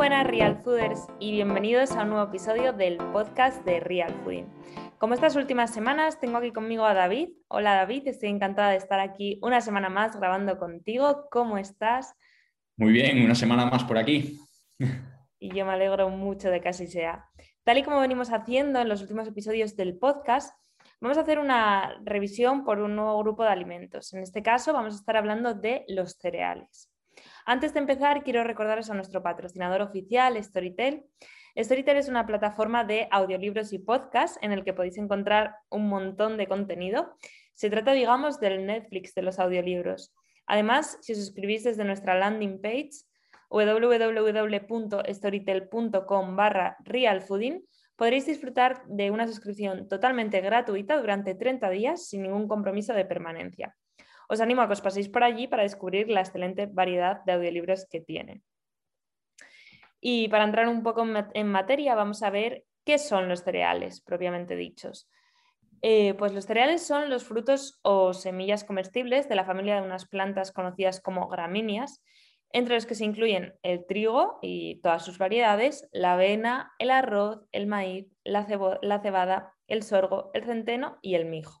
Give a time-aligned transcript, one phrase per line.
[0.00, 4.46] buenas Real Fooders y bienvenidos a un nuevo episodio del podcast de Real Fooding.
[4.96, 7.28] Como estas últimas semanas, tengo aquí conmigo a David.
[7.48, 11.28] Hola David, estoy encantada de estar aquí una semana más grabando contigo.
[11.30, 12.14] ¿Cómo estás?
[12.78, 14.40] Muy bien, una semana más por aquí.
[15.38, 17.26] Y yo me alegro mucho de que así sea.
[17.62, 20.58] Tal y como venimos haciendo en los últimos episodios del podcast,
[21.02, 24.14] vamos a hacer una revisión por un nuevo grupo de alimentos.
[24.14, 26.90] En este caso vamos a estar hablando de los cereales.
[27.46, 31.04] Antes de empezar, quiero recordaros a nuestro patrocinador oficial, Storytel.
[31.56, 36.36] Storytel es una plataforma de audiolibros y podcasts en el que podéis encontrar un montón
[36.36, 37.16] de contenido.
[37.54, 40.14] Se trata, digamos, del Netflix de los audiolibros.
[40.46, 42.90] Además, si os suscribís desde nuestra landing page
[43.50, 47.64] www.storytel.com barra realfooding,
[47.96, 53.76] podréis disfrutar de una suscripción totalmente gratuita durante 30 días sin ningún compromiso de permanencia.
[54.32, 57.86] Os animo a que os paséis por allí para descubrir la excelente variedad de audiolibros
[57.90, 58.42] que tiene.
[60.00, 61.02] Y para entrar un poco
[61.34, 65.10] en materia, vamos a ver qué son los cereales propiamente dichos.
[65.82, 70.06] Eh, pues los cereales son los frutos o semillas comestibles de la familia de unas
[70.06, 72.00] plantas conocidas como gramíneas,
[72.52, 77.46] entre los que se incluyen el trigo y todas sus variedades, la avena, el arroz,
[77.52, 78.46] el maíz, la,
[78.82, 81.59] la cebada, el sorgo, el centeno y el mijo.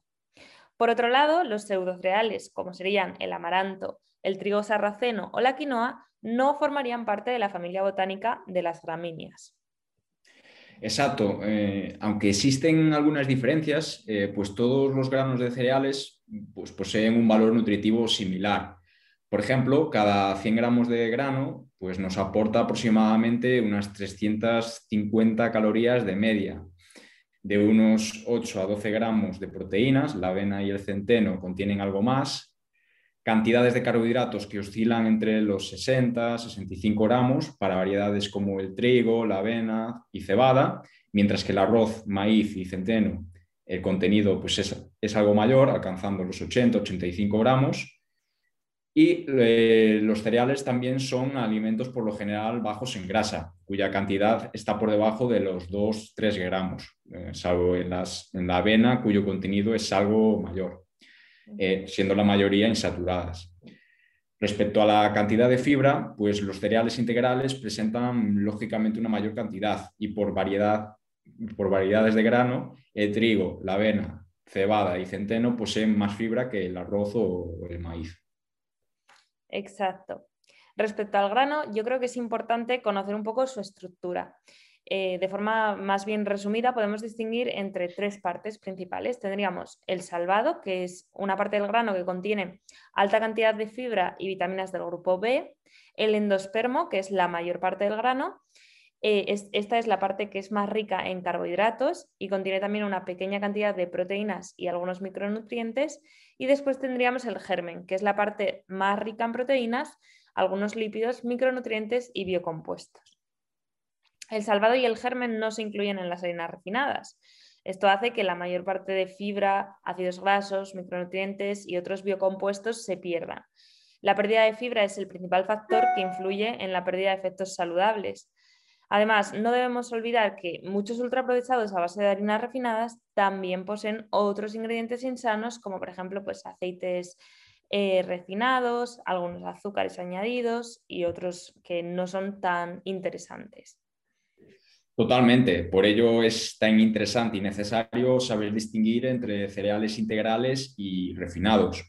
[0.80, 6.06] Por otro lado, los pseudocereales, como serían el amaranto, el trigo sarraceno o la quinoa,
[6.22, 9.54] no formarían parte de la familia botánica de las gramíneas.
[10.80, 16.22] Exacto, eh, aunque existen algunas diferencias, eh, pues todos los granos de cereales
[16.54, 18.76] pues, poseen un valor nutritivo similar.
[19.28, 26.16] Por ejemplo, cada 100 gramos de grano pues, nos aporta aproximadamente unas 350 calorías de
[26.16, 26.64] media,
[27.42, 32.02] de unos 8 a 12 gramos de proteínas, la avena y el centeno contienen algo
[32.02, 32.54] más,
[33.22, 39.26] cantidades de carbohidratos que oscilan entre los 60 65 gramos para variedades como el trigo,
[39.26, 40.82] la avena y cebada,
[41.12, 43.26] mientras que el arroz, maíz y centeno,
[43.66, 47.99] el contenido pues es, es algo mayor, alcanzando los 80-85 gramos,
[48.92, 54.50] y eh, los cereales también son alimentos por lo general bajos en grasa, cuya cantidad
[54.52, 59.92] está por debajo de los 2-3 gramos, eh, salvo en, la avena, cuyo contenido es
[59.92, 60.84] algo mayor,
[61.56, 63.54] eh, siendo la mayoría insaturadas.
[64.40, 69.90] Respecto a la cantidad de fibra, pues los cereales integrales presentan lógicamente una mayor cantidad
[69.98, 70.94] y por, variedad,
[71.56, 76.66] por variedades de grano, el trigo, la avena, cebada y centeno poseen más fibra que
[76.66, 78.20] el arroz o el maíz.
[79.50, 80.26] Exacto.
[80.76, 84.36] Respecto al grano, yo creo que es importante conocer un poco su estructura.
[84.86, 89.20] Eh, de forma más bien resumida, podemos distinguir entre tres partes principales.
[89.20, 92.60] Tendríamos el salvado, que es una parte del grano que contiene
[92.92, 95.54] alta cantidad de fibra y vitaminas del grupo B,
[95.94, 98.40] el endospermo, que es la mayor parte del grano,
[99.02, 103.04] eh, esta es la parte que es más rica en carbohidratos y contiene también una
[103.04, 106.00] pequeña cantidad de proteínas y algunos micronutrientes.
[106.36, 109.96] Y después tendríamos el germen, que es la parte más rica en proteínas,
[110.34, 113.18] algunos lípidos, micronutrientes y biocompuestos.
[114.30, 117.18] El salvado y el germen no se incluyen en las harinas refinadas.
[117.64, 122.96] Esto hace que la mayor parte de fibra, ácidos grasos, micronutrientes y otros biocompuestos se
[122.96, 123.44] pierdan.
[124.00, 127.54] La pérdida de fibra es el principal factor que influye en la pérdida de efectos
[127.54, 128.30] saludables.
[128.92, 134.56] Además, no debemos olvidar que muchos ultraprocesados a base de harinas refinadas también poseen otros
[134.56, 137.16] ingredientes insanos, como por ejemplo pues, aceites
[137.70, 143.78] eh, refinados, algunos azúcares añadidos y otros que no son tan interesantes.
[144.96, 151.84] Totalmente, por ello es tan interesante y necesario saber distinguir entre cereales integrales y refinados.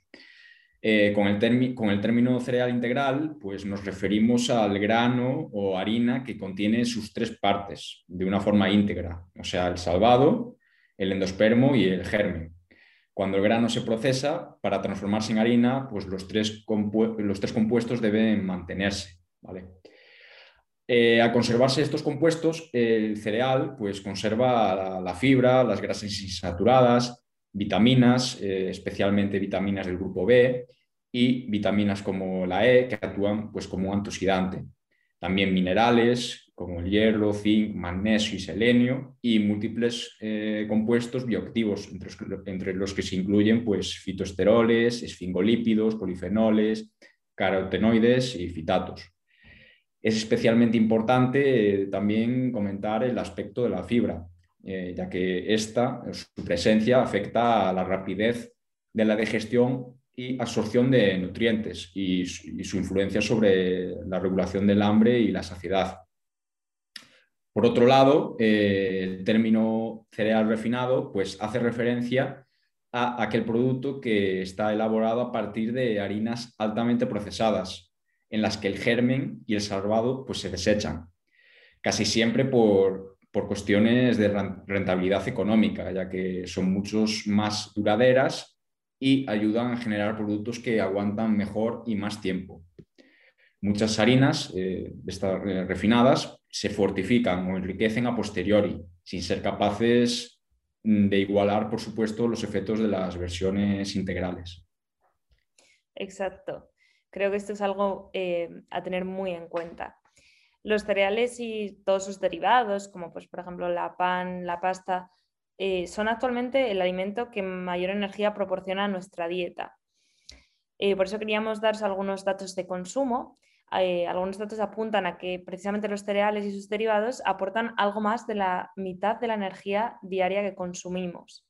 [0.83, 6.23] Eh, con, el con, el término cereal integral, pues nos referimos al grano o harina
[6.23, 10.57] que contiene sus tres partes de una forma íntegra, o sea, el salvado,
[10.97, 12.55] el endospermo y el germen.
[13.13, 18.01] Cuando el grano se procesa, para transformarse en harina, pues los tres, los tres compuestos
[18.01, 19.19] deben mantenerse.
[19.41, 19.65] ¿vale?
[20.87, 27.20] Eh, al conservarse estos compuestos, el cereal pues, conserva la, fibra, las grasas insaturadas,
[27.53, 30.67] vitaminas, eh, especialmente vitaminas del grupo B
[31.11, 34.63] y vitaminas como la E que actúan pues, como antioxidante.
[35.19, 41.89] También minerales como el hierro, zinc, magnesio y selenio y múltiples eh, compuestos bioactivos,
[42.45, 46.93] entre los, que se incluyen pues, fitoesteroles, esfingolípidos, polifenoles,
[47.35, 49.01] carotenoides y fitatos.
[50.01, 54.25] Es especialmente importante eh, también comentar el aspecto de la fibra,
[54.63, 58.53] eh, ya que esta, su presencia afecta a la rapidez
[58.93, 65.19] de la digestión y absorción de nutrientes y, su influencia sobre la regulación del hambre
[65.19, 65.99] y la saciedad.
[67.53, 72.45] Por otro lado, eh, el término cereal refinado pues, hace referencia
[72.91, 77.91] a aquel producto que está elaborado a partir de harinas altamente procesadas,
[78.29, 81.07] en las que el germen y el salvado pues, se desechan,
[81.81, 84.27] casi siempre por, por cuestiones de
[84.67, 88.59] rentabilidad económica, ya que son muchos más duraderas
[88.99, 92.63] y ayudan a generar productos que aguantan mejor y más tiempo.
[93.61, 100.41] Muchas harinas eh, eh, refinadas se fortifican o enriquecen a posteriori, sin ser capaces
[100.83, 104.65] mm, de igualar, por supuesto, los efectos de las versiones integrales.
[105.95, 106.71] Exacto.
[107.11, 110.00] Creo que esto es algo eh, a tener muy en cuenta.
[110.63, 115.11] Los cereales y todos sus derivados, como pues, por ejemplo la pan, la pasta,
[115.85, 119.77] son actualmente el alimento que mayor energía proporciona a nuestra dieta.
[120.97, 123.37] por eso queríamos daros algunos datos de consumo
[123.79, 128.27] eh, algunos datos apuntan a que precisamente los cereales y sus derivados aportan algo más
[128.27, 131.47] de la mitad de la energía diaria que consumimos.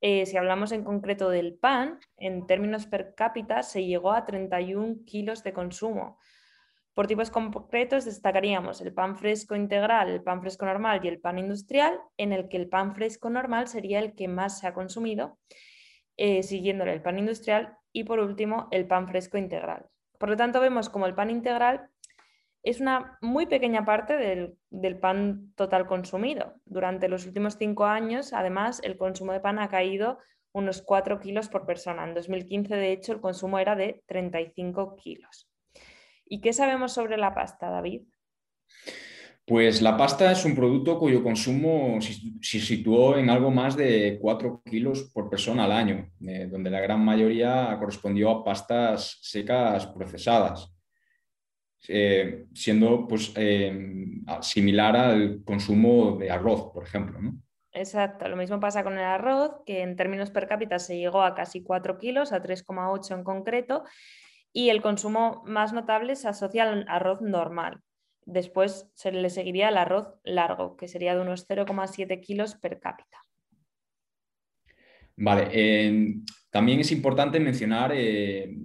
[0.00, 5.04] Eh, si hablamos en concreto del pan, en términos per cápita se llegó a 31
[5.04, 6.18] kilos de consumo.
[6.94, 11.38] Por tipos concretos destacaríamos el pan fresco integral, el pan fresco normal y el pan
[11.38, 15.38] industrial, en el que el pan fresco normal sería el que más se ha consumido,
[16.18, 19.86] eh, siguiéndole el pan industrial y por último el pan fresco integral.
[20.18, 21.88] Por lo tanto, vemos como el pan integral
[22.62, 26.54] es una muy pequeña parte del, pan total consumido.
[26.64, 30.18] Durante los últimos cinco años, además, el consumo de pan ha caído
[30.52, 32.04] unos 4 kilos por persona.
[32.04, 35.51] En 2015, de hecho, el consumo era de 35 kilos.
[36.32, 38.04] ¿Y qué sabemos sobre la pasta, David?
[39.44, 44.62] Pues la pasta es un producto cuyo consumo se situó en algo más de 4
[44.64, 50.74] kilos por persona al año, eh, donde la gran mayoría correspondió a pastas secas procesadas,
[51.86, 54.06] eh, siendo pues, eh,
[54.40, 57.18] similar al consumo de arroz, por ejemplo.
[57.72, 61.34] Exacto, lo mismo pasa con el arroz, que en términos per cápita se llegó a
[61.34, 63.84] casi 4 kilos, a 3,8 en concreto,
[64.52, 67.82] y el consumo más notable se asocia al arroz normal,
[68.24, 73.18] Después se le seguiría el arroz largo, que sería de unos 0,7 kilos per cápita.
[75.16, 78.56] Vale, también es importante mencionar eh,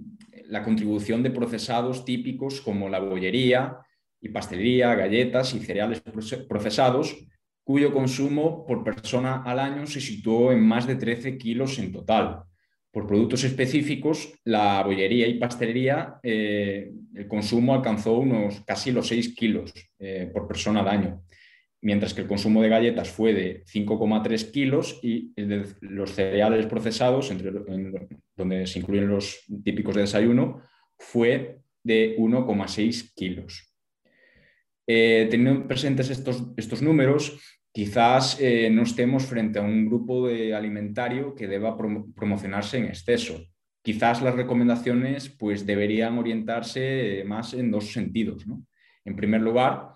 [0.46, 3.78] la contribución de procesados típicos como la bollería
[4.20, 6.02] y pastelería, galletas y cereales
[6.48, 7.16] procesados,
[7.62, 12.44] cuyo consumo por persona al año se situó en más de 13 kilos en total.
[12.98, 19.36] Por productos específicos, la bollería y pastelería, eh, el consumo alcanzó unos casi los 6
[19.36, 21.22] kilos eh, por persona al año,
[21.80, 25.32] mientras que el consumo de galletas fue de 5,3 kilos y
[25.82, 27.52] los cereales procesados, entre,
[28.34, 30.62] donde se incluyen los típicos de desayuno,
[30.98, 33.76] fue de 1,6 kilos.
[34.88, 40.52] Eh, teniendo presentes estos, estos números, quizás eh, no estemos frente a un grupo de
[40.52, 43.40] alimentario que deba promocionarse en exceso.
[43.82, 48.44] Quizás las recomendaciones pues, deberían orientarse más en dos sentidos.
[49.04, 49.90] En primer lugar,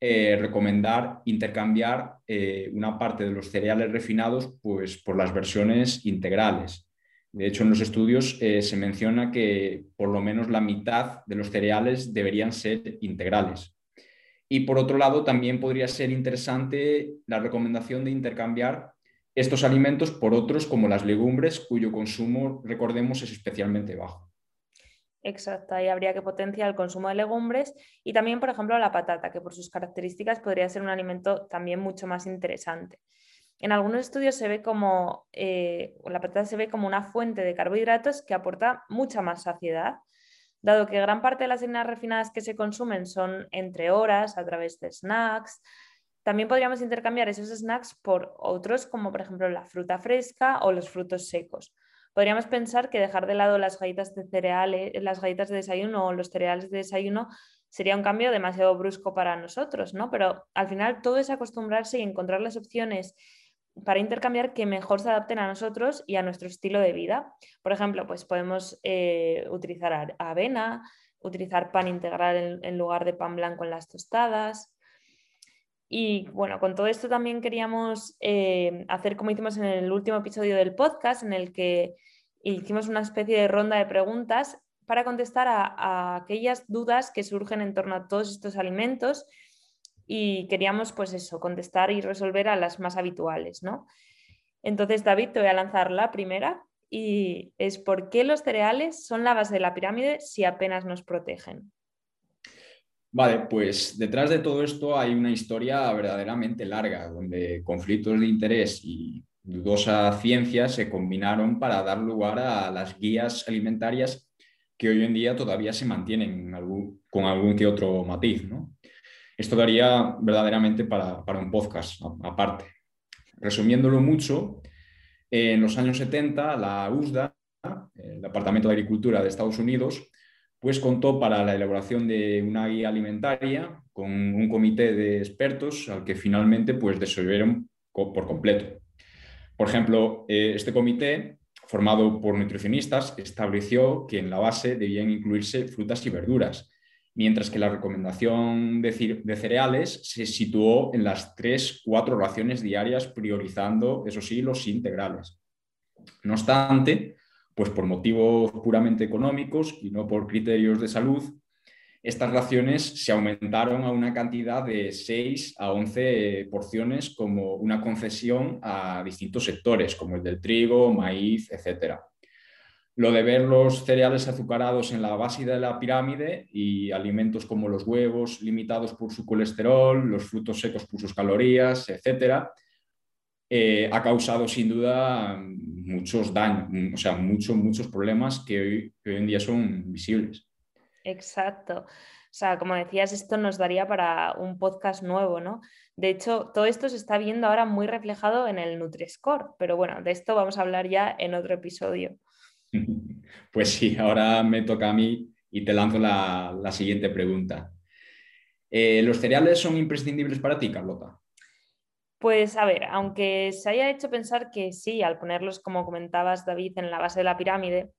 [0.00, 6.88] eh, recomendar intercambiar eh, una parte de los cereales refinados pues, por las versiones integrales.
[7.30, 11.50] De hecho, en los estudios se menciona que por lo menos la mitad de los
[11.50, 13.71] cereales deberían ser integrales.
[14.54, 18.92] Y por otro lado, también podría ser interesante la recomendación de intercambiar
[19.34, 24.30] estos alimentos por otros como las legumbres, cuyo consumo, recordemos, es especialmente bajo.
[25.22, 27.72] Exacto, ahí habría que potenciar el consumo de legumbres
[28.04, 31.80] y también, por ejemplo, la patata, que por sus características podría ser un alimento también
[31.80, 32.98] mucho más interesante.
[33.58, 37.54] En algunos estudios se ve como eh, la patata se ve como una fuente de
[37.54, 39.94] carbohidratos que aporta mucha más saciedad
[40.62, 44.44] Dado que gran parte de las harinas refinadas que se consumen son entre horas a
[44.44, 45.60] través de snacks,
[46.22, 50.88] también podríamos intercambiar esos snacks por otros, como por ejemplo la fruta fresca o los
[50.88, 51.74] frutos secos.
[52.14, 56.12] Podríamos pensar que dejar de lado las galletas de cereales, las galletas de desayuno o
[56.12, 57.28] los cereales de desayuno
[57.68, 60.10] sería un cambio demasiado brusco para nosotros, ¿no?
[60.10, 63.16] Pero al final todo es acostumbrarse y encontrar las opciones
[63.84, 67.34] para intercambiar que mejor se adapten a nosotros y a nuestro estilo de vida.
[67.62, 70.82] Por ejemplo, pues podemos eh, utilizar avena,
[71.20, 74.72] utilizar pan integral en, lugar de pan blanco en las tostadas.
[75.88, 80.56] Y bueno, con todo esto también queríamos eh, hacer como hicimos en el último episodio
[80.56, 81.96] del podcast, en el que
[82.42, 87.72] hicimos una especie de ronda de preguntas para contestar a aquellas dudas que surgen en
[87.72, 89.26] torno a todos estos alimentos
[90.06, 93.86] y queríamos pues eso, contestar y resolver a las más habituales, ¿no?
[94.62, 99.24] Entonces, David, te voy a lanzar la primera y es ¿por qué los cereales son
[99.24, 101.72] la base de la pirámide si apenas nos protegen?
[103.10, 108.80] Vale, pues detrás de todo esto hay una historia verdaderamente larga, donde conflictos de interés
[108.84, 114.30] y dudosa ciencia se combinaron para dar lugar a las guías alimentarias
[114.78, 116.52] que hoy en día todavía se mantienen
[117.10, 118.44] con algún que otro matiz.
[119.36, 122.66] Esto daría verdaderamente para, un podcast aparte.
[123.36, 124.60] Resumiéndolo mucho,
[125.30, 127.34] en los años 70 la USDA,
[127.96, 130.10] el Departamento de Agricultura de Estados Unidos,
[130.58, 136.04] pues contó para la elaboración de una guía alimentaria con un comité de expertos al
[136.04, 136.98] que finalmente pues
[137.92, 138.80] por completo.
[139.56, 145.68] Por ejemplo, eh, este comité, formado por nutricionistas, estableció que en la base debían incluirse
[145.68, 146.71] frutas y verduras,
[147.14, 148.92] mientras que la recomendación de,
[149.36, 155.38] cereales se situó en las tres, cuatro raciones diarias, priorizando, eso sí, los integrales.
[156.24, 157.16] No obstante,
[157.54, 161.22] pues por motivos puramente económicos y no por criterios de salud,
[162.02, 168.58] estas raciones se aumentaron a una cantidad de 6 a 11 porciones como una concesión
[168.60, 172.00] a distintos sectores, como el del trigo, maíz, etc.
[172.94, 177.68] Lo de ver los cereales azucarados en la base de la pirámide y alimentos como
[177.68, 182.48] los huevos limitados por su colesterol, los frutos secos por sus calorías, etc.,
[183.54, 189.26] eh, ha causado sin duda muchos daños, o sea, muchos, muchos problemas que hoy, en
[189.26, 190.48] día son visibles.
[191.04, 191.84] Exacto.
[191.86, 195.60] O sea, como decías, esto nos daría para un podcast nuevo, ¿no?
[195.96, 200.00] De hecho, todo esto se está viendo ahora muy reflejado en el Nutri-Score, pero bueno,
[200.02, 202.16] de esto vamos a hablar ya en otro episodio.
[203.52, 207.70] Pues sí, ahora me toca a mí y te lanzo la, siguiente pregunta.
[208.70, 211.20] Eh, ¿Los cereales son imprescindibles para ti, Carlota?
[212.18, 216.78] Pues a ver, aunque se haya hecho pensar que sí, al ponerlos, como comentabas David,
[216.78, 217.92] en la base de la pirámide,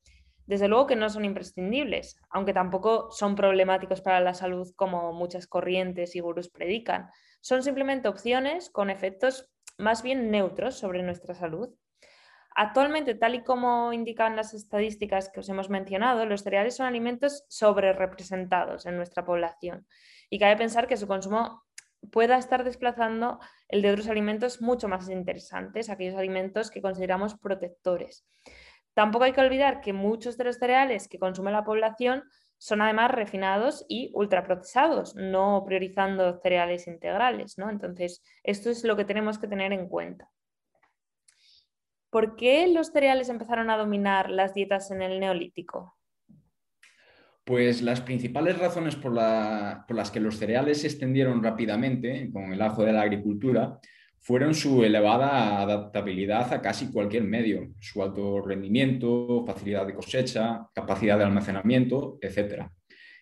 [0.45, 5.45] desde luego que no son imprescindibles, aunque tampoco son problemáticos para la salud como muchas
[5.45, 7.09] corrientes y gurús predican.
[7.41, 11.69] Son simplemente opciones con efectos más bien neutros sobre nuestra salud.
[12.55, 17.43] Actualmente, tal y como indican las estadísticas que os hemos mencionado, los cereales son alimentos
[17.47, 19.87] sobre representados en nuestra población
[20.29, 21.63] y cabe pensar que su consumo
[22.11, 28.25] pueda estar desplazando el de otros alimentos mucho más interesantes, aquellos alimentos que consideramos protectores.
[28.93, 32.23] Tampoco hay que olvidar que muchos de los cereales que consume la población
[32.57, 37.57] son además refinados y ultraprocesados, no priorizando cereales integrales.
[37.57, 37.69] ¿no?
[37.69, 40.29] Entonces, esto es lo que tenemos que tener en cuenta.
[42.13, 45.97] ¿Por qué los cereales empezaron a dominar las dietas en el neolítico?
[47.43, 52.83] Pues las principales razones por, las que los cereales se extendieron rápidamente con el auge
[52.83, 53.79] de la agricultura
[54.19, 61.17] fueron su elevada adaptabilidad a casi cualquier medio, su alto rendimiento, facilidad de cosecha, capacidad
[61.17, 62.67] de almacenamiento, etc.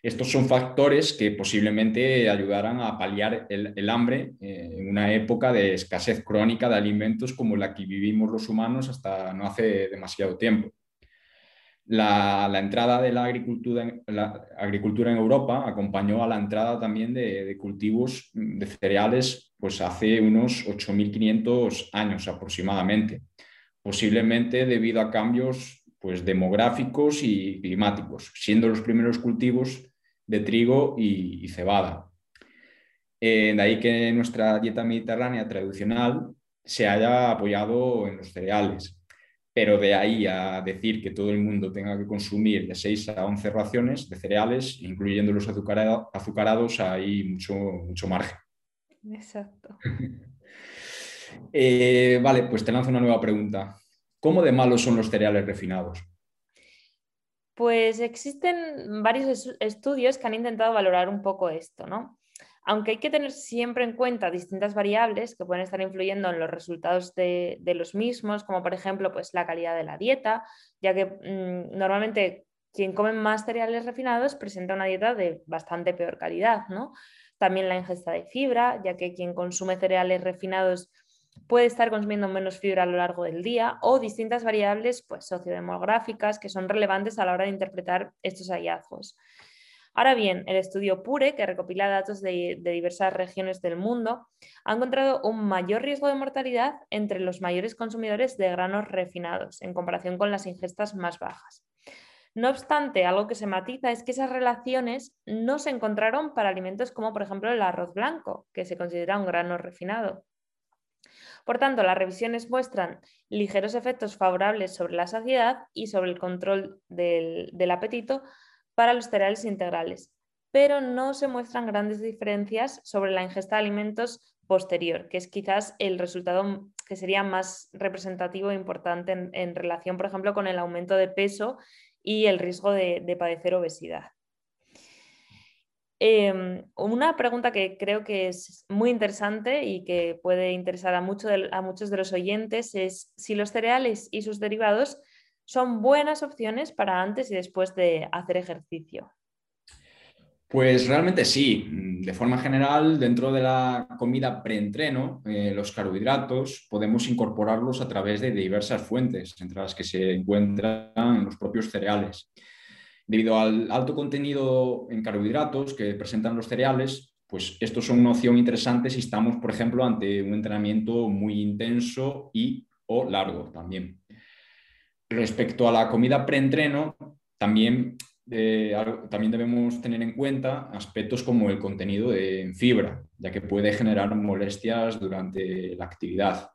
[0.04, 5.76] Estos son factores que posiblemente ayudaran a paliar el, hambre eh, en una época de
[5.76, 10.72] escasez crónica de alimentos como la que vivimos los humanos hasta no hace demasiado tiempo.
[11.86, 18.66] La, entrada de la agricultura, en, Europa acompañó a la entrada también de, cultivos de
[18.66, 23.22] cereales pues hace unos 8.500 años aproximadamente,
[23.84, 29.91] posiblemente debido a cambios pues, demográficos y climáticos, siendo los primeros cultivos
[30.26, 32.10] de trigo y, cebada.
[33.20, 39.02] Eh, de ahí que nuestra dieta mediterránea tradicional se haya apoyado en los cereales
[39.54, 43.26] pero de ahí a decir que todo el mundo tenga que consumir de 6 a
[43.26, 48.38] 11 raciones de cereales, incluyendo los azucarados, hay mucho, mucho margen.
[49.12, 49.78] Exacto.
[51.54, 53.78] Eh, vale, pues te lanzo una nueva pregunta.
[54.20, 56.04] ¿Cómo de malos son los cereales refinados?
[57.54, 62.18] Pues existen varios estudios que han intentado valorar un poco esto, ¿no?
[62.64, 66.50] aunque hay que tener siempre en cuenta distintas variables que pueden estar influyendo en los
[66.50, 70.46] resultados de, los mismos, como por ejemplo pues, la calidad de la dieta,
[70.80, 76.18] ya que mm, normalmente quien come más cereales refinados presenta una dieta de bastante peor
[76.18, 76.68] calidad.
[76.70, 76.94] ¿no?
[77.38, 80.92] También la ingesta de fibra, ya que quien consume cereales refinados
[81.48, 86.40] puede estar consumiendo menos fibra a lo largo del día o distintas variables pues, sociodemográficas
[86.40, 89.18] que son relevantes a la hora de interpretar estos hallazgos.
[89.94, 94.28] Ahora bien, el estudio PURE, que recopila datos de, diversas regiones del mundo,
[94.64, 99.74] ha encontrado un mayor riesgo de mortalidad entre los mayores consumidores de granos refinados en
[99.74, 101.66] comparación con las ingestas más bajas.
[102.34, 106.94] No obstante, algo que se matiza es que esas relaciones no se encontraron para alimentos
[106.94, 110.24] como por ejemplo el arroz blanco, que se considera un grano refinado.
[111.46, 116.82] Por tanto, las revisiones muestran ligeros efectos favorables sobre la saciedad y sobre el control
[116.88, 118.24] del apetito,
[118.76, 120.12] para los cereales integrales,
[120.52, 125.76] pero no se muestran grandes diferencias sobre la ingesta de alimentos posterior, que es quizás
[125.80, 130.96] el resultado que sería más representativo e importante en, relación, por ejemplo, con el aumento
[130.96, 131.58] de peso
[132.04, 134.06] y el riesgo de, padecer obesidad.
[136.04, 141.30] Em, una pregunta que creo que es muy interesante y que puede interesar a, muchos
[141.92, 144.98] de los oyentes es si los cereales y sus derivados
[145.46, 149.12] son buenas opciones para antes y después de hacer ejercicio.
[150.48, 151.68] Pues realmente sí.
[151.70, 158.22] De forma general, dentro de la comida preentreno, eh, los carbohidratos podemos incorporarlos a través
[158.22, 162.32] de diversas fuentes, entre las que se encuentran los propios cereales.
[163.08, 168.38] Debido al alto contenido en carbohidratos que presentan los cereales, pues estos son una opción
[168.38, 174.02] interesante si estamos, por ejemplo, ante un entrenamiento muy intenso y o largo también.
[175.10, 176.96] Respecto a la comida preentreno,
[177.38, 177.98] también
[179.10, 184.16] también debemos tener en cuenta aspectos como el contenido de fibra, ya que puede generar
[184.16, 186.50] molestias durante la actividad.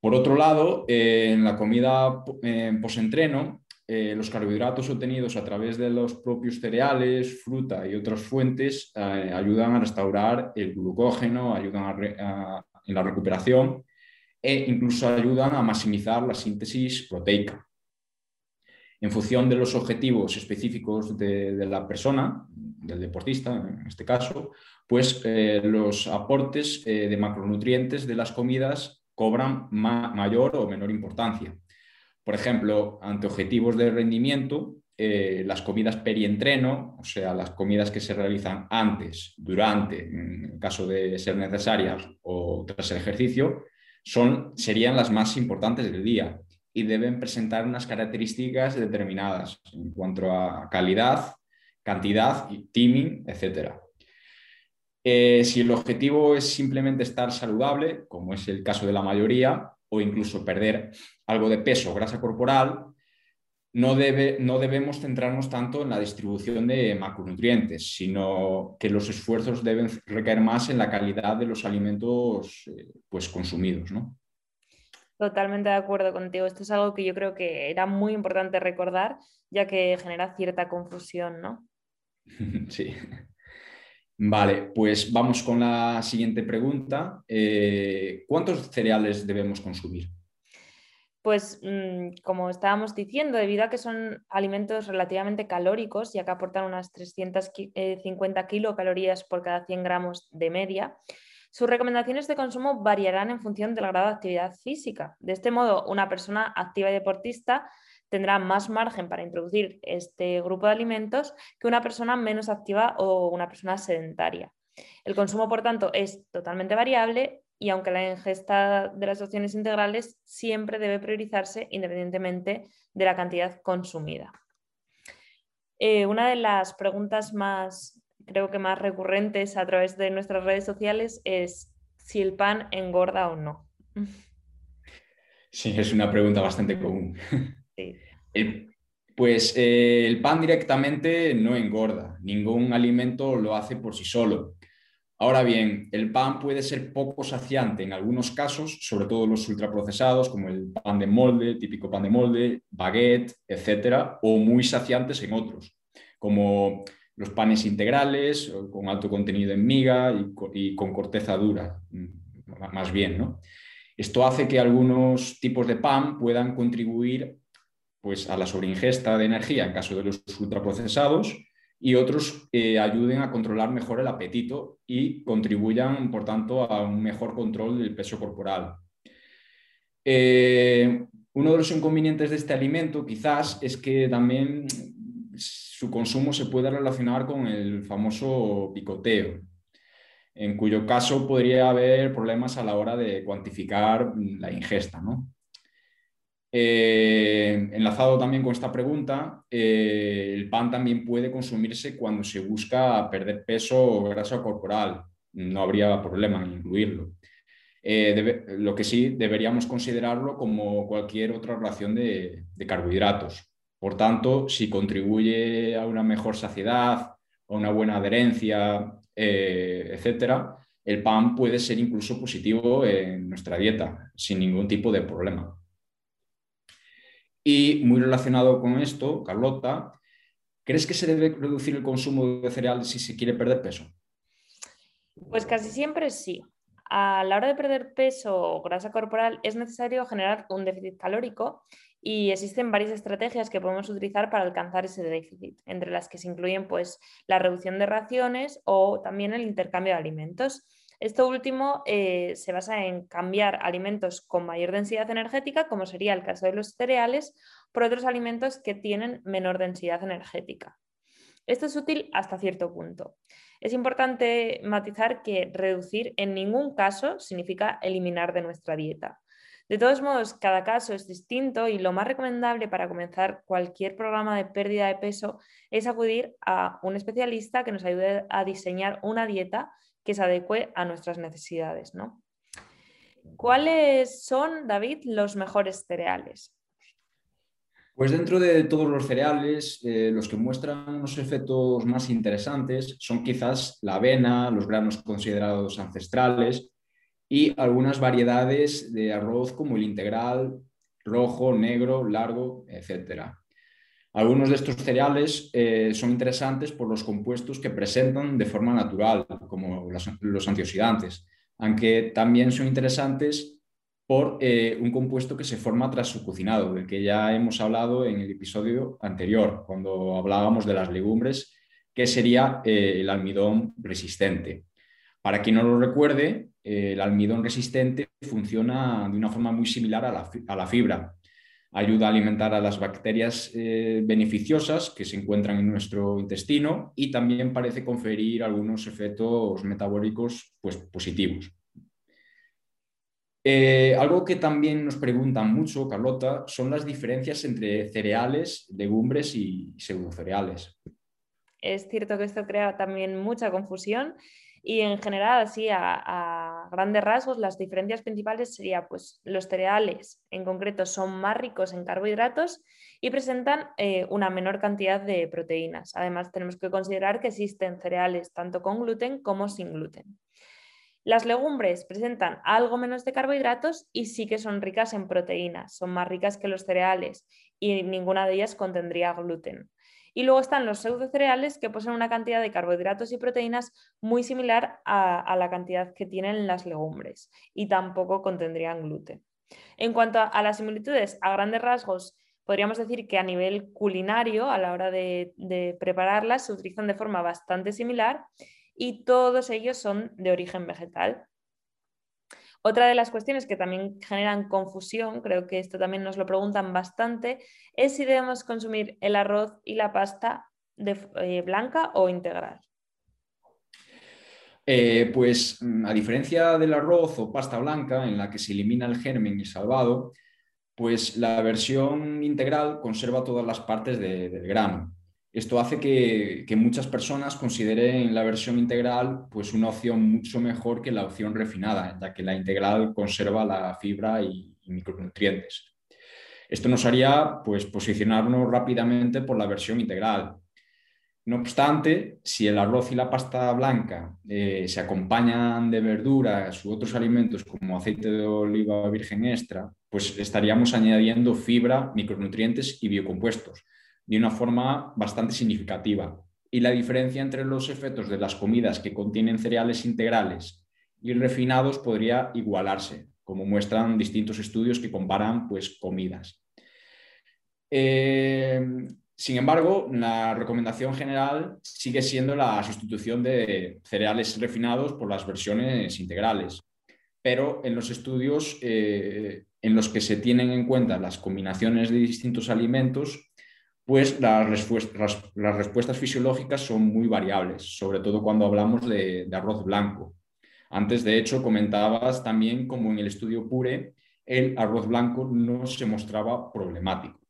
[0.00, 5.90] Por otro lado, en la comida en posentreno, eh, los carbohidratos obtenidos a través de
[5.90, 12.94] los propios cereales, fruta y otras fuentes eh, ayudan a restaurar el glucógeno, ayudan en
[12.94, 13.84] la recuperación
[14.40, 17.66] e incluso ayudan a maximizar la síntesis proteica
[19.02, 24.52] en función de los objetivos específicos de, la persona, del deportista en este caso,
[24.86, 31.54] pues eh, los aportes de macronutrientes de las comidas cobran mayor o menor importancia.
[32.24, 38.00] Por ejemplo, ante objetivos de rendimiento, eh, las comidas perientreno, o sea, las comidas que
[38.00, 43.64] se realizan antes, durante, en caso de ser necesarias o tras el ejercicio,
[44.04, 46.40] son, serían las más importantes del día
[46.72, 51.34] y deben presentar unas características determinadas en cuanto a calidad,
[51.82, 53.72] cantidad, timing, etc.
[55.04, 59.73] Eh, si el objetivo es simplemente estar saludable, como es el caso de la mayoría,
[59.94, 60.90] o incluso perder
[61.26, 62.94] algo de peso o grasa corporal,
[63.74, 69.64] no, debe, no, debemos centrarnos tanto en la distribución de macronutrientes, sino que los esfuerzos
[69.64, 73.90] deben recaer más en la calidad de los alimentos eh, pues, consumidos.
[73.90, 74.16] ¿no?
[75.18, 76.46] Totalmente de acuerdo contigo.
[76.46, 79.18] Esto es algo que yo creo que era muy importante recordar,
[79.50, 81.66] ya que genera cierta confusión, ¿no?
[82.68, 82.94] Sí.
[84.16, 87.24] Vale, pues vamos con la siguiente pregunta.
[87.26, 90.08] Eh, ¿Cuántos cereales debemos consumir?
[91.20, 96.64] Pues mm, como estábamos diciendo, debido a que son alimentos relativamente calóricos, ya que aportan
[96.64, 100.96] unas 350 eh, kilocalorías por cada 100 gramos de media,
[101.50, 105.16] sus recomendaciones de consumo variarán en función del grado de actividad física.
[105.20, 107.70] De este modo, una persona activa y deportista
[108.14, 113.26] tendrá más margen para introducir este grupo de alimentos que una persona menos activa o
[113.26, 114.52] una persona sedentaria.
[115.04, 120.16] El consumo, por tanto, es totalmente variable y aunque la ingesta de las opciones integrales
[120.22, 124.30] siempre debe priorizarse independientemente de la cantidad consumida.
[125.80, 130.64] Eh, una de las preguntas más creo que más recurrentes a través de nuestras redes
[130.64, 133.68] sociales es si el pan engorda o no.
[135.50, 137.18] Sí, es una pregunta bastante común.
[139.16, 144.54] pues eh, el pan directamente no engorda, ningún alimento lo hace por sí solo.
[145.18, 150.28] Ahora bien, el pan puede ser poco saciante en algunos casos, sobre todo los ultraprocesados,
[150.28, 155.32] como el pan de molde, típico pan de molde, baguette, etcétera, o muy saciantes en
[155.32, 155.76] otros,
[156.18, 156.84] como
[157.16, 160.12] los panes integrales con alto contenido en miga
[160.52, 163.16] y, con corteza dura, mm, más bien.
[163.16, 163.40] ¿no?
[163.96, 167.38] Esto hace que algunos tipos de pan puedan contribuir
[168.04, 171.38] pues, a la sobreingesta de energía en caso de los ultraprocesados
[171.80, 177.02] y otros eh, ayuden a controlar mejor el apetito y contribuyan, por tanto, a un
[177.02, 178.74] mejor control del peso corporal.
[180.04, 184.66] Eh, uno de los inconvenientes de este alimento quizás es que también
[185.34, 189.40] su consumo se puede relacionar con el famoso picoteo,
[190.34, 195.02] en cuyo caso podría haber problemas a la hora de cuantificar la ingesta.
[196.56, 203.10] Eh, enlazado también con esta pregunta, eh, el pan también puede consumirse cuando se busca
[203.10, 205.02] perder peso o grasa corporal.
[205.32, 207.14] No habría problema en incluirlo.
[207.82, 213.50] Eh, lo que sí deberíamos considerarlo como cualquier otra relación de carbohidratos.
[213.80, 217.16] Por tanto, si contribuye a una mejor saciedad, a
[217.48, 224.68] una buena adherencia, etcétera, el pan puede ser incluso positivo en nuestra dieta, sin ningún
[224.68, 225.58] tipo de problema.
[227.44, 230.00] Y muy relacionado con esto, Carlota,
[230.64, 233.84] ¿Crees que se debe reducir el consumo de cereales si se quiere perder peso?
[235.28, 236.40] Pues casi siempre sí.
[236.88, 241.62] A la hora de perder peso o grasa corporal es necesario generar un déficit calórico
[242.00, 246.28] y existen varias estrategias que podemos utilizar para alcanzar ese déficit, entre las que se
[246.28, 250.66] incluyen pues, la reducción de raciones o también el intercambio de alimentos.
[251.04, 256.22] Esto último eh, se basa en cambiar alimentos con mayor densidad energética, como sería el
[256.22, 257.34] caso de los cereales,
[257.72, 260.78] por otros alimentos que tienen menor densidad energética.
[261.46, 263.16] Esto es útil hasta cierto punto.
[263.60, 269.20] Es importante matizar que reducir en ningún caso significa eliminar de nuestra dieta.
[269.68, 274.36] De todos modos, cada caso es distinto y lo más recomendable para comenzar cualquier programa
[274.36, 275.38] de pérdida de peso
[275.70, 279.72] es acudir a un especialista que nos ayude a diseñar una dieta
[280.04, 281.94] que se adecue a nuestras necesidades.
[281.94, 282.22] ¿no?
[283.36, 286.54] ¿Cuáles son, David, los mejores cereales?
[287.94, 293.22] Pues dentro de todos los cereales, eh, los que muestran unos efectos más interesantes son
[293.22, 296.73] quizás la avena, los granos considerados ancestrales
[297.28, 300.60] y algunas variedades de arroz como el integral,
[301.04, 303.32] rojo, negro, largo, etc.
[304.12, 309.26] Algunos de estos cereales eh, son interesantes por los compuestos que presentan de forma natural,
[309.48, 311.26] como los, antioxidantes,
[311.58, 313.60] aunque también son interesantes
[314.06, 318.04] por eh, un compuesto que se forma tras su cocinado, del que ya hemos hablado
[318.04, 321.52] en el episodio anterior, cuando hablábamos de las legumbres,
[321.94, 324.64] que sería eh, el almidón resistente.
[325.24, 330.56] Para quien no lo recuerde, el almidón resistente funciona de una forma muy similar a
[330.56, 331.14] la fibra
[331.74, 337.10] ayuda a alimentar a las bacterias eh, beneficiosas que se encuentran en nuestro intestino y
[337.10, 341.52] también parece conferir algunos efectos metabólicos pues, positivos.
[343.46, 349.74] Eh, algo que también nos preguntan mucho, Carlota, son las diferencias entre cereales, legumbres y
[349.76, 350.78] pseudocereales.
[351.60, 354.14] Es cierto que esto crea también mucha confusión
[354.66, 360.44] y en general, así a, grandes rasgos, las diferencias principales serían pues los cereales en
[360.46, 362.62] concreto son más ricos en carbohidratos
[362.98, 365.94] y presentan eh, una menor cantidad de proteínas.
[365.94, 370.18] Además, tenemos que considerar que existen cereales tanto con gluten como sin gluten.
[371.04, 375.90] Las legumbres presentan algo menos de carbohidratos y sí que son ricas en proteínas, son
[375.90, 377.26] más ricas que los cereales
[377.60, 379.68] y ninguna de ellas contendría gluten.
[380.14, 384.80] Y luego están los pseudocereales que poseen una cantidad de carbohidratos y proteínas muy similar
[384.84, 389.22] a, la cantidad que tienen las legumbres y tampoco contendrían gluten.
[389.76, 394.58] En cuanto a, las similitudes, a grandes rasgos, podríamos decir que a nivel culinario, a
[394.58, 398.24] la hora de, de prepararlas, se utilizan de forma bastante similar
[398.76, 401.26] y todos ellos son de origen vegetal.
[402.66, 406.72] Otra de las cuestiones que también generan confusión, creo que esto también nos lo preguntan
[406.72, 407.40] bastante,
[407.76, 412.58] es si debemos consumir el arroz y la pasta de, eh, blanca o integral.
[414.64, 418.86] Eh, pues mm, a diferencia del arroz o pasta blanca en la que se elimina
[418.86, 420.14] el germen y salvado,
[420.74, 424.93] pues la versión integral conserva todas las partes del grano.
[425.34, 430.92] Esto hace que, muchas personas consideren la versión integral pues una opción mucho mejor que
[430.92, 435.74] la opción refinada, ya que la integral conserva la fibra y, micronutrientes.
[436.48, 440.36] Esto nos haría pues, posicionarnos rápidamente por la versión integral.
[441.26, 446.72] No obstante, si el arroz y la pasta blanca eh, se acompañan de verduras u
[446.72, 453.64] otros alimentos como aceite de oliva virgen extra, pues estaríamos añadiendo fibra, micronutrientes y biocompuestos
[454.06, 456.20] de una forma bastante significativa.
[456.50, 460.64] Y la diferencia entre los efectos de las comidas que contienen cereales integrales
[461.02, 466.40] y refinados podría igualarse, como muestran distintos estudios que comparan pues, comidas.
[467.70, 468.64] Eh,
[469.16, 475.98] sin embargo, la recomendación general sigue siendo la sustitución de cereales refinados por las versiones
[476.00, 476.60] integrales.
[477.22, 481.96] Pero en los estudios eh, en los que se tienen en cuenta las combinaciones de
[481.96, 483.32] distintos alimentos,
[483.84, 490.14] pues las, respuestas, fisiológicas son muy variables, sobre todo cuando hablamos de, arroz blanco.
[490.70, 493.94] Antes, de hecho, comentabas también como en el estudio Pure,
[494.24, 497.20] el arroz blanco no se mostraba problemático.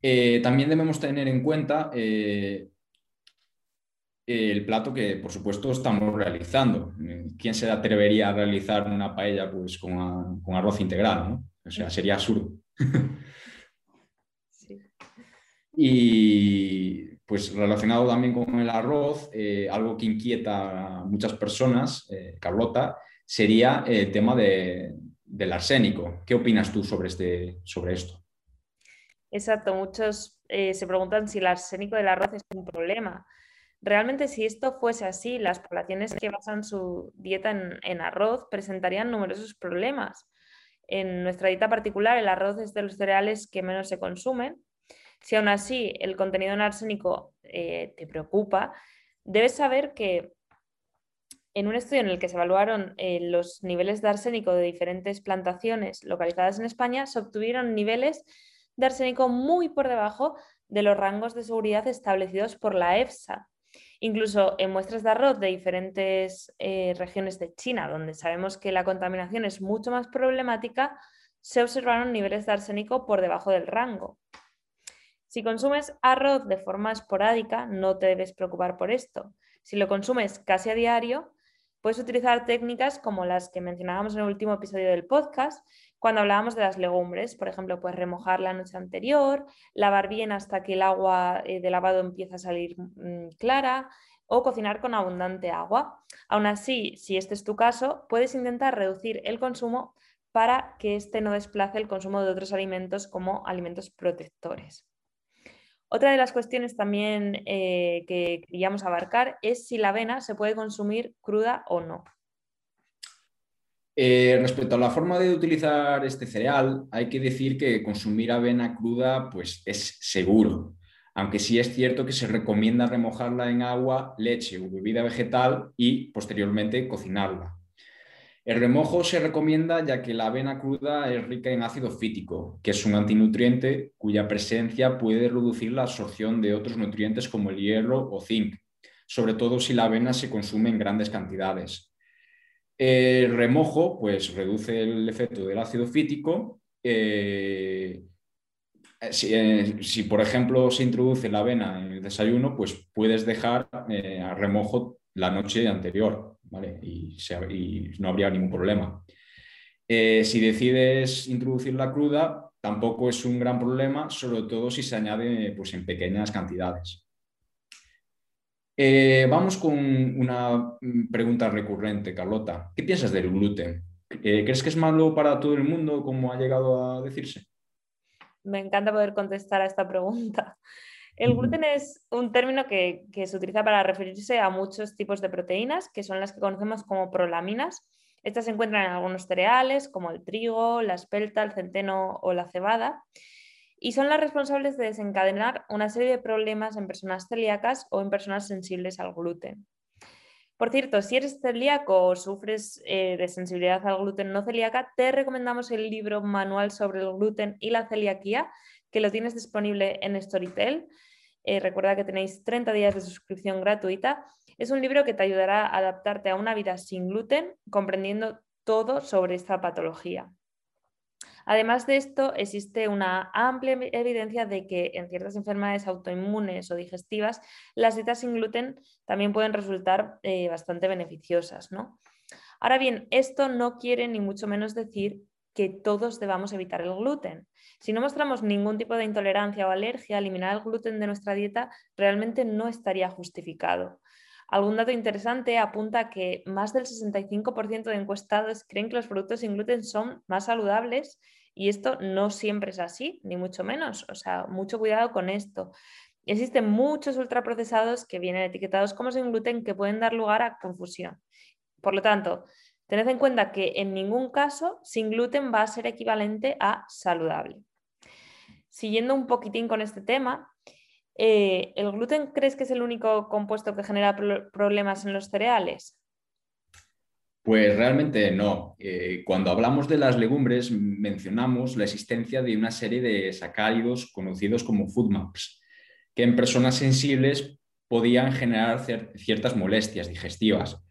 [0.00, 2.68] Eh, también debemos tener en cuenta eh,
[4.24, 6.92] el plato que, por supuesto, estamos realizando.
[7.36, 11.38] ¿Quién se atrevería a realizar una paella pues, con, arroz integral?
[11.64, 12.52] O sea, sería absurdo.
[15.76, 22.36] Y pues relacionado también con el arroz, eh, algo que inquieta a muchas personas, eh,
[22.40, 26.22] Carlota, sería el tema del arsénico.
[26.24, 28.24] ¿Qué opinas tú sobre, este, sobre esto?
[29.30, 33.26] Exacto, muchos eh, se preguntan si el arsénico del arroz es un problema.
[33.82, 39.54] Realmente, si esto fuese así, las poblaciones que basan su dieta en, arroz presentarían numerosos
[39.54, 40.26] problemas.
[40.88, 44.56] En nuestra dieta particular, el arroz es de los cereales que menos se consumen.
[45.20, 48.72] Si aún así el contenido en arsénico eh, te preocupa,
[49.24, 50.32] debes saber que
[51.54, 55.22] en un estudio en el que se evaluaron eh, los niveles de arsénico de diferentes
[55.22, 58.24] plantaciones localizadas en España, se obtuvieron niveles
[58.76, 60.36] de arsénico muy por debajo
[60.68, 63.48] de los rangos de seguridad establecidos por la EFSA.
[64.00, 68.84] Incluso en muestras de arroz de diferentes eh, regiones de China, donde sabemos que la
[68.84, 70.98] contaminación es mucho más problemática,
[71.40, 74.18] se observaron niveles de arsénico por debajo del rango.
[75.36, 79.34] Si consumes arroz de forma esporádica, no te debes preocupar por esto.
[79.62, 81.30] Si lo consumes casi a diario,
[81.82, 85.62] puedes utilizar técnicas como las que mencionábamos en el último episodio del podcast,
[85.98, 89.44] cuando hablábamos de las legumbres, por ejemplo, pues remojar la noche anterior,
[89.74, 93.90] lavar bien hasta que el agua eh, de lavado empiece a salir mm, clara
[94.24, 96.02] o cocinar con abundante agua.
[96.30, 99.92] Aún así, si este es tu caso, puedes intentar reducir el consumo
[100.32, 104.86] para que este no desplace el consumo de otros alimentos como alimentos protectores.
[105.96, 110.54] Otra de las cuestiones también eh, que queríamos abarcar es si la avena se puede
[110.54, 112.04] consumir cruda o no.
[113.96, 118.76] Eh, respecto a la forma de utilizar este cereal, hay que decir que consumir avena
[118.76, 120.74] cruda pues, es seguro,
[121.14, 126.10] aunque sí es cierto que se recomienda remojarla en agua, leche o bebida vegetal y
[126.12, 127.56] posteriormente cocinarla.
[128.46, 132.70] El remojo se recomienda ya que la avena cruda es rica en ácido fítico, que
[132.70, 138.08] es un antinutriente cuya presencia puede reducir la absorción de otros nutrientes como el hierro
[138.08, 138.54] o zinc,
[139.04, 141.92] sobre todo si la avena se consume en grandes cantidades.
[142.78, 146.60] El remojo pues, reduce el efecto del ácido fítico.
[146.84, 148.04] Eh,
[149.00, 154.20] eh, si, por ejemplo, se introduce la avena en el desayuno, pues puedes dejar eh,
[154.20, 156.35] a remojo la noche anterior
[156.82, 159.02] y, no habría ningún problema.
[159.88, 165.72] si decides introducirla cruda, tampoco es un gran problema, sobre todo si se añade pues,
[165.74, 167.06] en pequeñas cantidades.
[168.78, 170.76] Eh, vamos con una
[171.10, 172.72] pregunta recurrente, Carlota.
[172.74, 173.82] ¿Qué piensas del gluten?
[174.10, 177.46] Eh, ¿Crees que es malo para todo el mundo, como ha llegado a decirse?
[178.44, 180.58] Me encanta poder contestar a esta pregunta.
[181.16, 185.30] El gluten es un término que, que, se utiliza para referirse a muchos tipos de
[185.30, 187.86] proteínas, que son las que conocemos como prolaminas.
[188.22, 192.50] Estas se encuentran en algunos cereales, como el trigo, la espelta, el centeno o la
[192.50, 193.02] cebada
[193.78, 198.10] y son las responsables de desencadenar una serie de problemas en personas celíacas o en
[198.10, 199.66] personas sensibles al gluten.
[200.56, 205.12] Por cierto, si eres celíaco o sufres eh, de sensibilidad al gluten no celíaca, te
[205.12, 208.50] recomendamos el libro Manual sobre el gluten y la celiaquía,
[208.90, 210.88] que lo tienes disponible en Storytel.
[211.46, 214.26] Eh, recuerda que tenéis 30 días de suscripción gratuita.
[214.58, 219.00] Es un libro que te ayudará a adaptarte a una vida sin gluten, comprendiendo todo
[219.00, 220.28] sobre esta patología.
[221.44, 227.40] Además de esto, existe una amplia evidencia de que en ciertas enfermedades autoinmunes o digestivas,
[227.76, 231.70] las dietas sin gluten también pueden resultar eh, bastante beneficiosas.
[231.70, 232.00] ¿no?
[232.58, 235.22] Ahora bien, esto no quiere ni mucho menos decir
[235.56, 237.48] que todos debamos evitar el gluten.
[237.80, 241.70] Si no mostramos ningún tipo de intolerancia o alergia, eliminar el gluten de nuestra dieta
[241.96, 244.00] realmente no estaría justificado.
[244.48, 249.54] Algún dato interesante apunta que más del 65% de encuestados creen que los productos sin
[249.54, 251.18] gluten son más saludables
[251.54, 254.06] y esto no siempre es así, ni mucho menos.
[254.08, 255.72] O sea, mucho cuidado con esto.
[256.26, 261.18] Existen muchos ultraprocesados que vienen etiquetados como sin gluten que pueden dar lugar a confusión.
[261.80, 262.44] Por lo tanto,
[262.86, 267.58] tened en cuenta que en ningún caso sin gluten va a ser equivalente a saludable.
[268.68, 270.50] Siguiendo un poquitín con este tema,
[271.18, 274.16] eh, ¿el gluten crees que es el único compuesto que genera
[274.52, 275.98] problemas en los cereales?
[277.42, 278.74] Pues realmente no.
[278.78, 284.64] Eh, cuando hablamos de las legumbres mencionamos la existencia de una serie de sacáridos conocidos
[284.64, 285.60] como food maps,
[286.14, 290.85] que en personas sensibles podían generar ciertas molestias digestivas.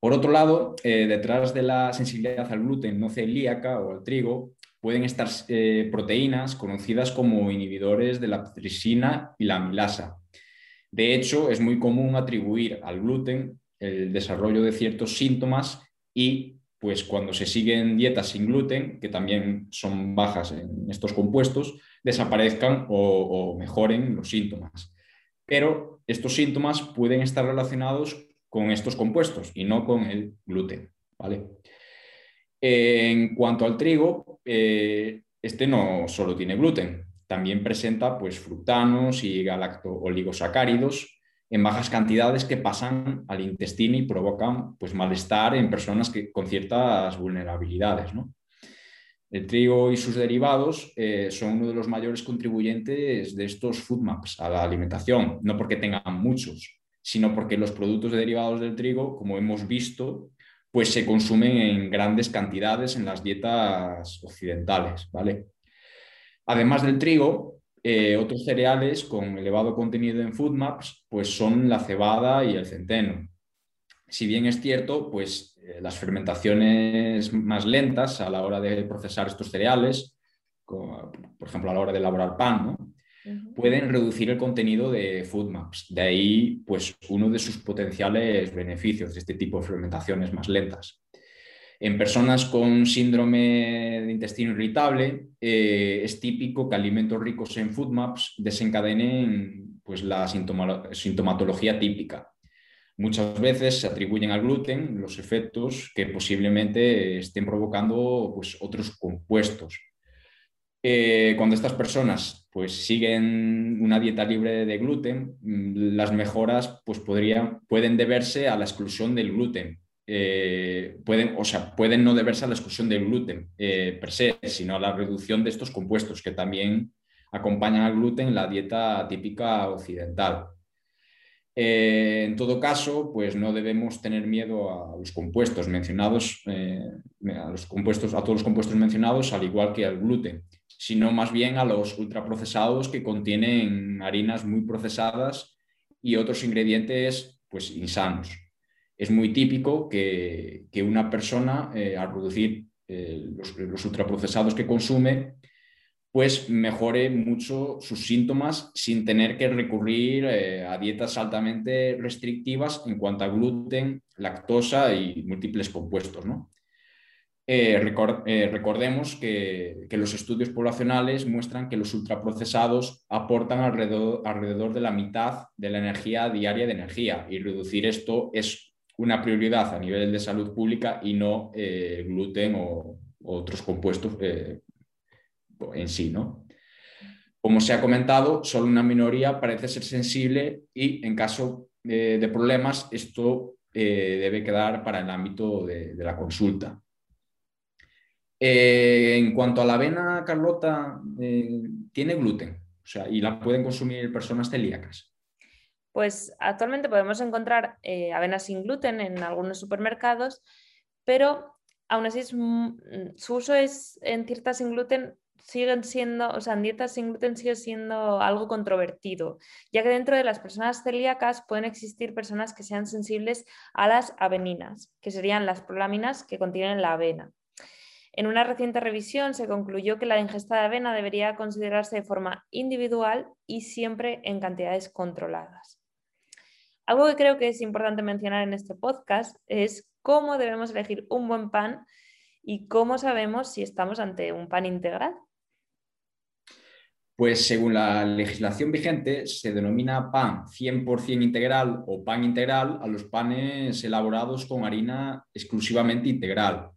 [0.00, 4.52] Por otro lado, eh, detrás de la sensibilidad al gluten no celíaca o al trigo,
[4.80, 10.16] pueden estar eh, proteínas conocidas como inhibidores de la ptricina y la amilasa.
[10.92, 15.82] De hecho, es muy común atribuir al gluten el desarrollo de ciertos síntomas
[16.14, 21.80] y pues cuando se siguen dietas sin gluten, que también son bajas en estos compuestos,
[22.04, 24.94] desaparezcan o, mejoren los síntomas.
[25.46, 28.26] Pero estos síntomas pueden estar relacionados
[28.56, 30.88] con estos compuestos y no con el gluten.
[31.18, 31.44] ¿vale?
[32.58, 37.04] En cuanto al trigo, eh, este no solo tiene gluten.
[37.26, 44.78] también presenta pues, fructanos y galacto-oligosacáridos en bajas cantidades que pasan al intestino y provocan
[44.78, 48.12] pues, malestar en personas que, con ciertas vulnerabilidades.
[49.30, 54.00] El trigo y sus derivados eh, son uno de los mayores contribuyentes de estos food
[54.00, 56.75] maps a la alimentación, no porque tengan muchos,
[57.06, 60.30] sino porque los productos derivados del trigo, como hemos visto,
[60.72, 65.46] pues se consumen en grandes cantidades en las dietas occidentales, ¿vale?
[66.46, 71.78] Además del trigo, eh, otros cereales con elevado contenido en food maps, pues son la
[71.78, 73.28] cebada y el centeno.
[74.08, 79.28] Si bien es cierto, pues eh, las fermentaciones más lentas a la hora de procesar
[79.28, 80.18] estos cereales,
[80.64, 82.95] por ejemplo a la hora de elaborar pan, ¿no?
[83.54, 85.86] Pueden reducir el contenido de food maps.
[85.90, 91.02] De ahí, pues, uno de sus potenciales beneficios de este tipo de fermentaciones más lentas.
[91.78, 97.90] En personas con síndrome de intestino irritable, eh, es típico que alimentos ricos en food
[97.92, 102.30] maps desencadenen pues, la sintomatología típica.
[102.98, 109.78] Muchas veces se atribuyen al gluten los efectos que posiblemente estén provocando pues, otros compuestos.
[110.88, 117.00] Eh, cuando estas personas pues, siguen una dieta libre de gluten, mm, las mejoras pues,
[117.00, 119.80] podrían, pueden deberse a la exclusión del gluten.
[120.06, 124.38] Eh, pueden, o sea, pueden no deberse a la exclusión del gluten eh, per se,
[124.44, 126.92] sino a la reducción de estos compuestos que también
[127.32, 130.46] acompañan al gluten en la dieta típica occidental.
[131.56, 138.14] en todo caso, pues no debemos tener miedo a los compuestos mencionados, a, los compuestos,
[138.14, 140.44] a todos los compuestos mencionados, al igual que al gluten
[140.78, 145.58] sino más bien a los ultraprocesados que contienen harinas muy procesadas
[146.02, 148.30] y otros ingredientes pues insanos.
[148.96, 155.34] Es muy típico que, una persona eh, al reducir eh, los, ultraprocesados que consume
[156.12, 162.96] pues mejore mucho sus síntomas sin tener que recurrir eh, a dietas altamente restrictivas en
[162.96, 166.24] cuanto a gluten, lactosa y múltiples compuestos.
[166.24, 166.48] ¿no?
[167.48, 167.94] Eh,
[168.26, 175.44] eh, recordemos que, los estudios poblacionales muestran que los ultraprocesados aportan alrededor, de la mitad
[175.56, 180.18] de la energía diaria de energía y reducir esto es una prioridad a nivel de
[180.18, 184.16] salud pública y no eh, gluten o, otros compuestos
[185.74, 186.10] en sí.
[186.10, 186.46] ¿no?
[187.40, 192.88] Como se ha comentado, solo una minoría parece ser sensible y en caso de problemas
[192.92, 196.80] esto debe quedar para el ámbito de la consulta.
[198.38, 203.62] Eh, en cuanto a la avena, Carlota, eh, tiene gluten, o sea, y la pueden
[203.62, 205.12] consumir personas celíacas.
[205.92, 210.42] Pues actualmente podemos encontrar eh, avena sin gluten en algunos supermercados,
[211.04, 211.54] pero
[211.88, 216.94] aún así su uso es en ciertas sin gluten siguen siendo, o sea, en dietas
[216.94, 219.38] sin gluten sigue siendo algo controvertido,
[219.72, 224.14] ya que dentro de las personas celíacas pueden existir personas que sean sensibles a las
[224.18, 227.30] aveninas, que serían las prolaminas que contienen la avena.
[228.18, 232.46] En una reciente revisión se concluyó que la ingesta de avena debería considerarse de forma
[232.50, 235.78] individual y siempre en cantidades controladas.
[236.86, 241.28] Algo que creo que es importante mencionar en este podcast es cómo debemos elegir un
[241.28, 241.84] buen pan
[242.42, 245.14] y cómo sabemos si estamos ante un pan integral.
[247.16, 253.04] Pues según la legislación vigente, se denomina pan 100% integral o pan integral a los
[253.04, 256.70] panes elaborados con harina exclusivamente integral.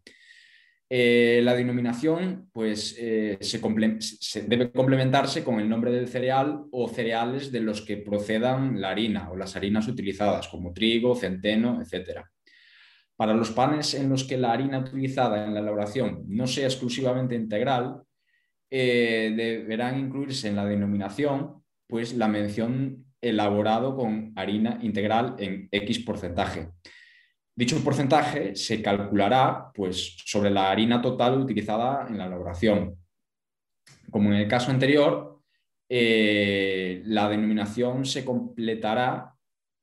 [0.91, 7.51] Eh, la denominación pues, eh, se, debe complementarse con el nombre del cereal o cereales
[7.51, 12.21] de los que procedan la harina o las harinas utilizadas, como trigo, centeno, etc.
[13.15, 17.35] Para los panes en los que la harina utilizada en la elaboración no sea exclusivamente
[17.35, 18.01] integral,
[18.71, 25.99] eh, deberán incluirse en la denominación pues, la mención elaborado con harina integral en X
[25.99, 26.69] porcentaje.
[27.59, 32.95] Dicho porcentaje se calculará pues, sobre la harina total utilizada en la elaboración.
[34.09, 35.41] Como en el caso anterior,
[35.89, 39.35] eh, la denominación se completará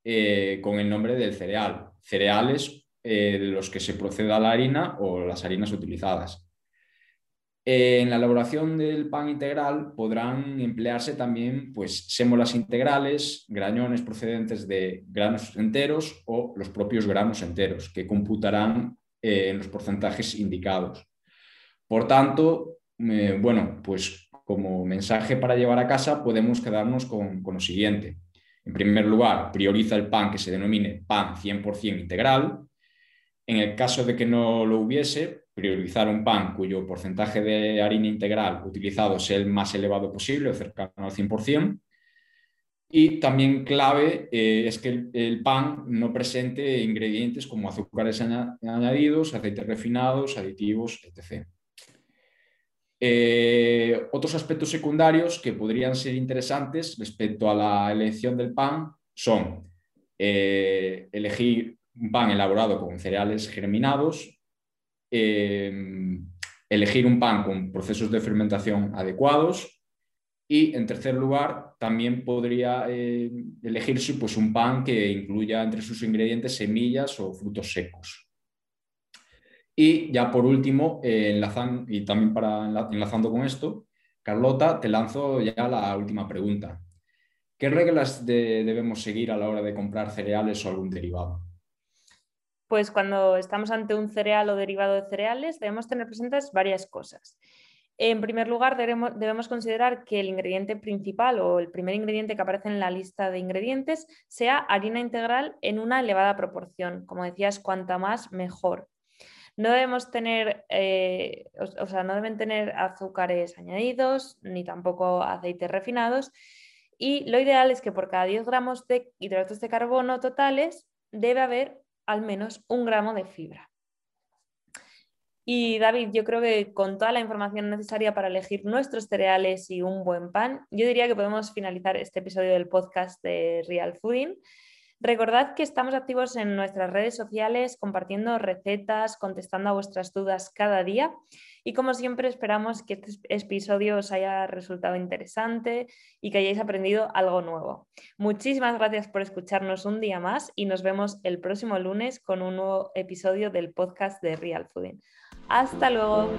[0.02, 4.96] eh, con el nombre del cereal, cereales eh, de los que se proceda la harina
[4.98, 6.45] o las harinas utilizadas.
[7.68, 14.68] Eh, en la elaboración del pan integral podrán emplearse también pues, sémolas integrales, grañones procedentes
[14.68, 21.04] de granos enteros o los propios granos enteros, que computarán eh, en los porcentajes indicados.
[21.88, 27.60] Por tanto, bueno, pues como mensaje para llevar a casa podemos quedarnos con, con lo
[27.60, 28.16] siguiente.
[28.64, 32.60] En primer lugar, prioriza el pan que se denomine pan 100% integral.
[33.46, 38.06] En el caso de que no lo hubiese, priorizar un pan cuyo porcentaje de harina
[38.06, 41.80] integral utilizado sea el más elevado posible, cercano al 100%.
[42.90, 49.66] Y también clave eh, es que el, pan no presente ingredientes como azúcares añadidos, aceites
[49.66, 51.46] refinados, aditivos, etc.
[53.00, 59.70] Eh, otros aspectos secundarios que podrían ser interesantes respecto a la elección del pan son
[60.18, 64.35] eh, elegir un pan elaborado con cereales germinados,
[65.10, 69.76] elegir un pan con procesos de fermentación adecuados,
[70.48, 73.30] y en tercer lugar, también podría eh,
[73.62, 78.28] elegirse pues, un pan que incluya entre sus ingredientes semillas o frutos secos.
[79.74, 81.40] Y ya por último, eh,
[81.88, 83.88] y también para enlazando con esto,
[84.22, 86.80] Carlota, te lanzo ya la última pregunta.
[87.58, 91.45] ¿Qué reglas debemos seguir a la hora de comprar cereales o algún derivado?
[92.68, 97.38] Pues cuando estamos ante un cereal o derivado de cereales, debemos tener presentes varias cosas.
[97.98, 102.68] En primer lugar, debemos, considerar que el ingrediente principal o el primer ingrediente que aparece
[102.68, 107.06] en la lista de ingredientes sea harina integral en una elevada proporción.
[107.06, 108.88] Como decías, cuanta más, mejor.
[109.56, 116.32] No debemos tener, eh, o, sea, no deben tener azúcares añadidos ni tampoco aceites refinados.
[116.98, 121.40] Y lo ideal es que por cada 10 gramos de hidratos de carbono totales debe
[121.40, 123.70] haber al menos un gramo de fibra.
[125.48, 129.80] Y David, yo creo que con toda la información necesaria para elegir nuestros cereales y
[129.80, 134.34] un buen pan, yo diría que podemos finalizar este episodio del podcast de Real Fooding.
[135.00, 140.84] Recordad que estamos activos en nuestras redes sociales compartiendo recetas, contestando a vuestras dudas cada
[140.84, 141.12] día
[141.64, 145.86] y como siempre esperamos que este episodio os haya resultado interesante
[146.22, 147.88] y que hayáis aprendido algo nuevo.
[148.16, 152.56] Muchísimas gracias por escucharnos un día más y nos vemos el próximo lunes con un
[152.56, 155.02] nuevo episodio del podcast de Real Fooding.
[155.48, 156.30] Hasta luego.